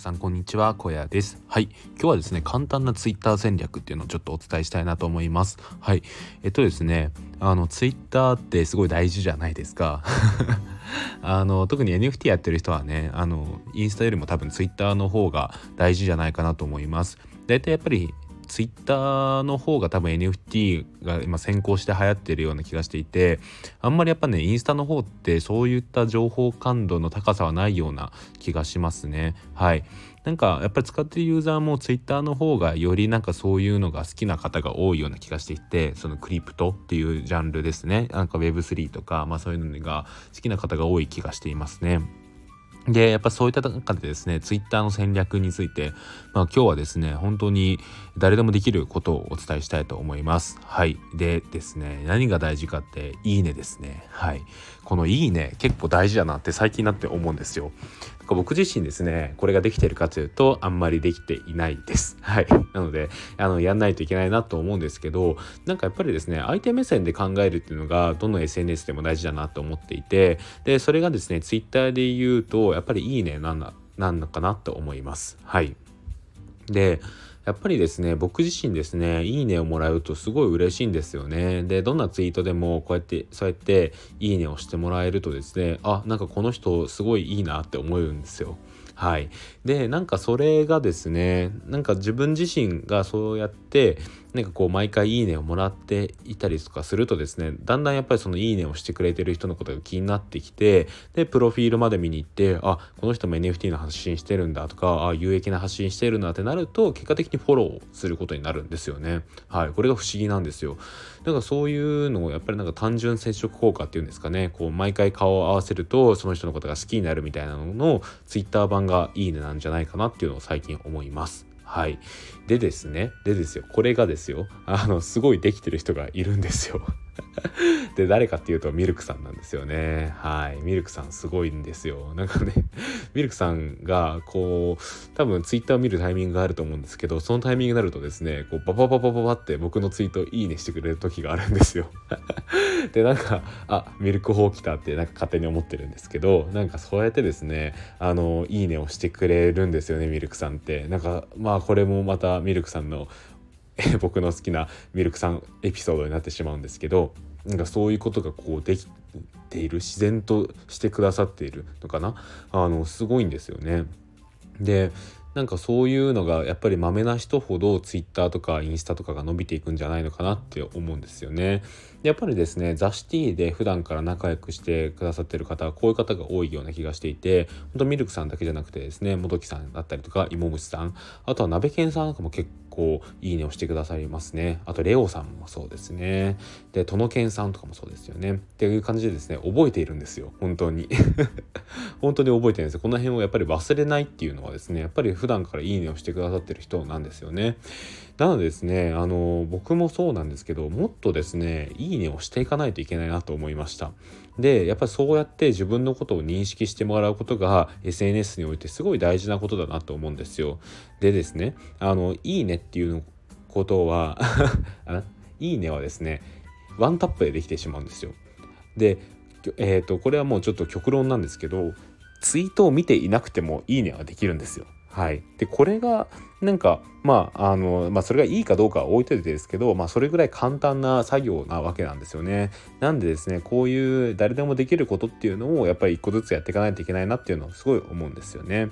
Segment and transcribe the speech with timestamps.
[0.00, 0.74] さんこんにちは。
[0.74, 1.42] 小屋です。
[1.46, 1.64] はい。
[1.64, 5.58] 今日はですね簡単なツイッター戦略っていうのをちょっとお伝えしたいなと思います。
[5.78, 6.02] はい。
[6.42, 10.02] えっとですねあのツイッターってすごい大事じゃないですか。
[11.20, 17.18] あの特に NFT やってる人はねあのインスタよりも多分ツイッターの方が大事じゃないかなと思います。
[17.46, 18.14] 大体やっぱり
[18.50, 23.38] ツイッターの方が多分 NFT が今先行して流行ってるような気がしていて
[23.80, 28.10] あんまりやっぱねインスタの方ってそういった情報感度の高さはないような
[28.40, 29.36] 気がしますね。
[29.54, 29.84] はい。
[30.24, 38.08] なんかやっぱり使ってるユーザーもツイッターの方がよりなんかそういうのが好きな方が多いような気がしていてそのクリプトっていうジャンルですね。
[38.10, 42.00] なんか Web3 とかまあそういうのが好きな方が多い気がしていますね。
[42.92, 45.92] で、やっぱそういった中でですね、ツイッターの戦略について、
[46.32, 47.78] まあ今日はですね、本当に
[48.18, 50.58] 誰でもできることをお伝えしたいと思います。
[50.64, 50.98] はい。
[51.14, 54.06] でですね、何が大事かって、いいねですね。
[54.10, 54.42] はい。
[54.90, 57.70] このいいね、結構大事だなって最近になって思うんですよ。
[58.26, 62.18] 僕自身ですね、これができてるかというと、あんまりできていないです。
[62.22, 62.46] はい。
[62.74, 75.38] なので、あの、やんないといけないなと思うんですけど、なんかやっぱりですね、相手目線で考えるっていうのが、どの SNS でも大事だなと思っていて、で、それがですね、Twitter で言うと、やっぱりいいねなんだ、なんのかなと思います。
[75.44, 75.76] はい。
[76.66, 77.00] で、
[77.44, 81.62] やっぱりですね僕自身ですねいいねをもらうとすごい嬉しいんですよね。
[81.62, 88.56] でどんなツイートでもこうやってそうやっていいねをしてもらえるとですねあなんかこの人すごいいいなって思うんですよ。
[89.00, 89.30] はい。
[89.64, 93.96] でなんかそれがですねなんか自分自身がそうやって
[94.34, 109.22] なんかこう毎回いいねをもらっていたりとかするとですねだんだんやっぱりそのいいねをしてくれてる人のことが気になってきてでプロフィールまで見に行ってあこの人も NFT の発信してるんだとかあ有益な発信してるんだってなると結果的にフォローすることになるんですよね。
[109.48, 109.70] はい。
[109.70, 110.76] これが不思議なんですよ。
[111.24, 114.50] だからそういうのをやっぱりなんか単純接触効果っていうんですかね。
[114.50, 122.00] こう毎回顔を合わせるとその人のことが好きになるみたいなのの Twitter 版ががいいねなんじゃないかなっていうのを最近思いますはい。
[122.48, 126.84] でですね、でですよ、これがですよ、あの、すごいできてる人がいるんですよ。
[127.96, 130.14] で誰かっていうとミルクさんなんですよね。
[130.16, 130.62] はい。
[130.62, 132.14] ミルクさんすごいんですよ。
[132.14, 132.52] なんかね
[133.14, 141.90] ミルクさんがこう多分ツイッターを見るタイミングがあると思うんですけどそのタイミングになるとですねこうババババババって僕のツイートいいねしてくれる時があるんですよ。
[142.92, 150.86] でなんかあミルク法来たってなんか勝手に思ってるんですけどなんかそうやってですねあのいいねをしてくれるんですよねミルクさんって。
[150.88, 153.08] なんかまあこれもまたミルクさんの
[154.00, 157.12] 僕の好きなミルクさんエピソードになってしまうんですけど
[157.44, 158.86] なんかそういうことがこうでき
[159.48, 162.14] ている自然としてくださっているのかな？
[162.52, 163.84] あのすごいんですよね。
[164.60, 164.90] で
[165.34, 171.62] なんかそういうのがやっぱりまめな人ほど Twitter とかインスタとかが伸びていくんじゃないのかなって思うんですよね。
[172.02, 180.94] やっぱりですねザ・シティで普段から仲良くしてくださってる方はこういう方が多いような気がしていて本当ミルクさんだけじゃなくてですね元木さんだったりとか芋虫さん
[181.26, 184.60] あとは鍋犬さんなんかも結構いいねをしてくださいますね。
[184.64, 186.38] あとレオさんもそうですね。
[186.72, 188.34] でトノケンさんとかもそうですよね。
[188.34, 190.32] っていう感じでですね覚えているんですよ。
[190.40, 190.88] 本当に。
[192.00, 192.80] 本当に覚えてるんですよ。
[192.80, 197.58] この辺をやっぱり忘れないっていうのはですねやっぱり普段からいいねをしてくださってる人なんですよね。
[198.20, 203.92] なのでですねあの僕もそうなんですけどもっとですねいいねをしていかないといけないなと思いました。
[204.38, 210.58] でやっぱりそうやって自分のことを認識してもらうことが SNS においてすごい大事なことだなと思うんですよ。
[211.00, 213.02] でですねあのいいねっていう
[213.48, 214.18] ことは
[215.40, 216.20] いいねはですね
[216.76, 218.12] ワンタップでできてしまうんですよ。
[218.76, 218.98] で
[219.56, 221.72] えっ、ー、とこれはもうちょっと極論なんですけど
[222.20, 224.66] ツイートを見ていなくてもいいねはできるんですよ。
[224.90, 226.08] はい、でこれが
[226.40, 232.50] なんかまああの、まあ、それがいいかどうかは置いといてですけど、まあ、それぐらい簡単な作業なわけなんですよね。
[232.80, 238.68] なんでですねこういう誰でもできることっていうのをやっぱり一個ずつやっていかないといけないなっていうのをすごい思うんですよね。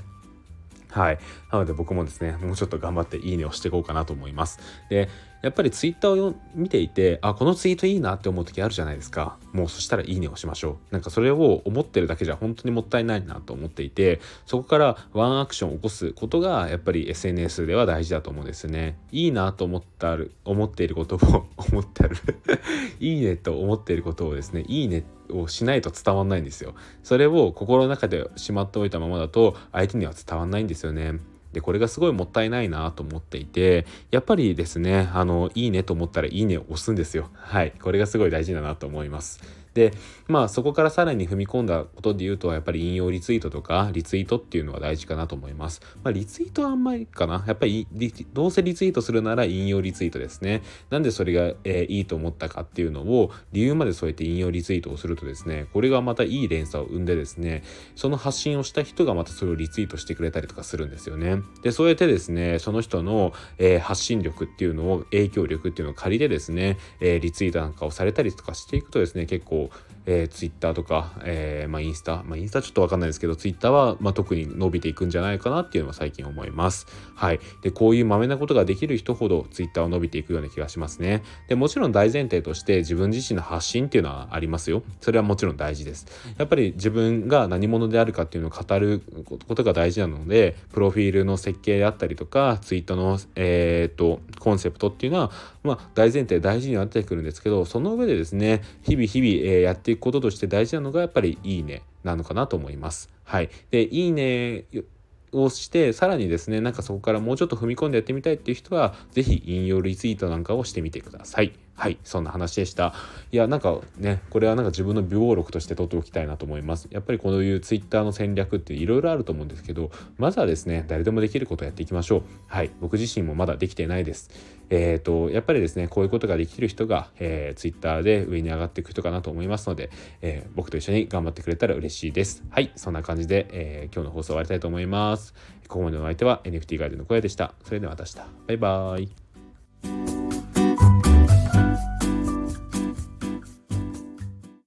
[0.90, 1.18] はい。
[1.52, 4.58] なので僕もですね、もうちょっと頑張っていいねをしていこうかなと思います。
[4.88, 5.08] で、
[5.40, 9.36] やっぱりツイッターを見ていて、あ、このツイートいいなって思う時あるじゃないですか。
[9.52, 10.92] もうそしたらいいねをしましょう。
[10.92, 18.98] なんかそれを思ってるだけじゃ本当にもったいないなと思っていて、そこからワンアクションを起こすことがやっぱり SNS では大事だと思うんですね。
[19.12, 22.16] いいなと思ったる、思っていることを 思ってある
[22.98, 26.74] いいねと思っていることをですね、いいねをしないと伝わんないんですよ。
[27.04, 31.20] それを心の中でしまっておいたままだと相手には伝わんないんですよね。
[31.52, 37.30] でこれがすごいもったいないなと思っていてやっぱりですねあのいいねと思ったらいいねを押すんですよ。
[37.34, 37.72] はい。
[37.80, 39.40] これがすごい大事だなと思います。
[39.78, 39.92] で
[40.26, 45.80] まあそこからさらに踏み込んだことで言うとやっぱり引用リツイートとかリツイートっていうのは大事かなと思います。
[46.02, 47.86] まあ、リツイートはあんまりかなやっぱり
[48.32, 50.62] どうせリツイートするなら引用リツイートですね。
[50.90, 57.62] なんでそれが、えー、いいと思ったかっていうのを理由まで添えて引用リツイートをするとですねこれがまたいい連鎖を生んでですね
[57.94, 61.42] その発信をした人がまたそれをリツイートしてくれたりとかするんですよね。
[61.62, 69.67] でそうやってですねその人の、えー、発信力っていうのを影響力っていうのを借りてですね、えー、リツイートなんかをされたりとかしていくとですね結構
[70.10, 76.86] えー、ツイッターとか、えー、まあ、インスタ、まあ、インスタちょっとわかんないですけど、ツイッターは、まあ、特に伸びていくんじゃないかなっていうのは最近思います。
[77.14, 77.40] はい。
[77.60, 81.22] で、こういうまめなことができる人ほどツイッターは伸びていくような気がしますね。
[81.48, 84.82] で、もちろん大前提として自分自身の発信っていうのはありますよ。
[85.02, 86.06] それはもちろん大事です。
[86.38, 89.02] やっぱり自分が何者であるかっていうのを語る
[89.46, 95.30] ことが大事なので、プロフィールの設計であったりとか、ツイートの、えー、っと、コンセプトっていうのは、
[95.68, 103.10] まあ、大前提大事になってくるんですけど、その上でですね、日々日々、えー、やっていくこととして大事なのがやっぱりいいねなのかなと思います。
[103.24, 103.50] はい。
[103.70, 104.64] で、いいね
[105.32, 111.52] をしてさらにですねなんかそこからもうちょっと踏み込んでやってみたいっていう人は是非引用リツイートなんかをしてみてください。
[111.78, 112.92] はい、そんな話でした。
[113.30, 116.88] いや、なんかね、これはなんか自分の備忘録として取っておきたいなと思います。
[116.90, 122.22] やっぱりこういう Twitter の戦略っていろいろあると思うんですけど、まずはですね、誰でもできることをやっていきましょう。
[122.48, 124.28] はい、僕自身もまだできてないです。
[124.70, 129.90] えっ、ー、と、やっぱりですね、こういうことができる人が、えー、Twitter で上に上がっていく人かなと思いますので、
[130.20, 132.42] えー、僕と一緒に頑張ってくれたら嬉しいです。
[132.50, 135.32] はい、そんな感じで、えー、今日の放送終わりたいと思います。
[135.68, 137.54] ここまでのお相手は NFT ガイドの声でした。
[137.62, 138.30] それではまた明日。
[138.48, 139.27] バイバーイ。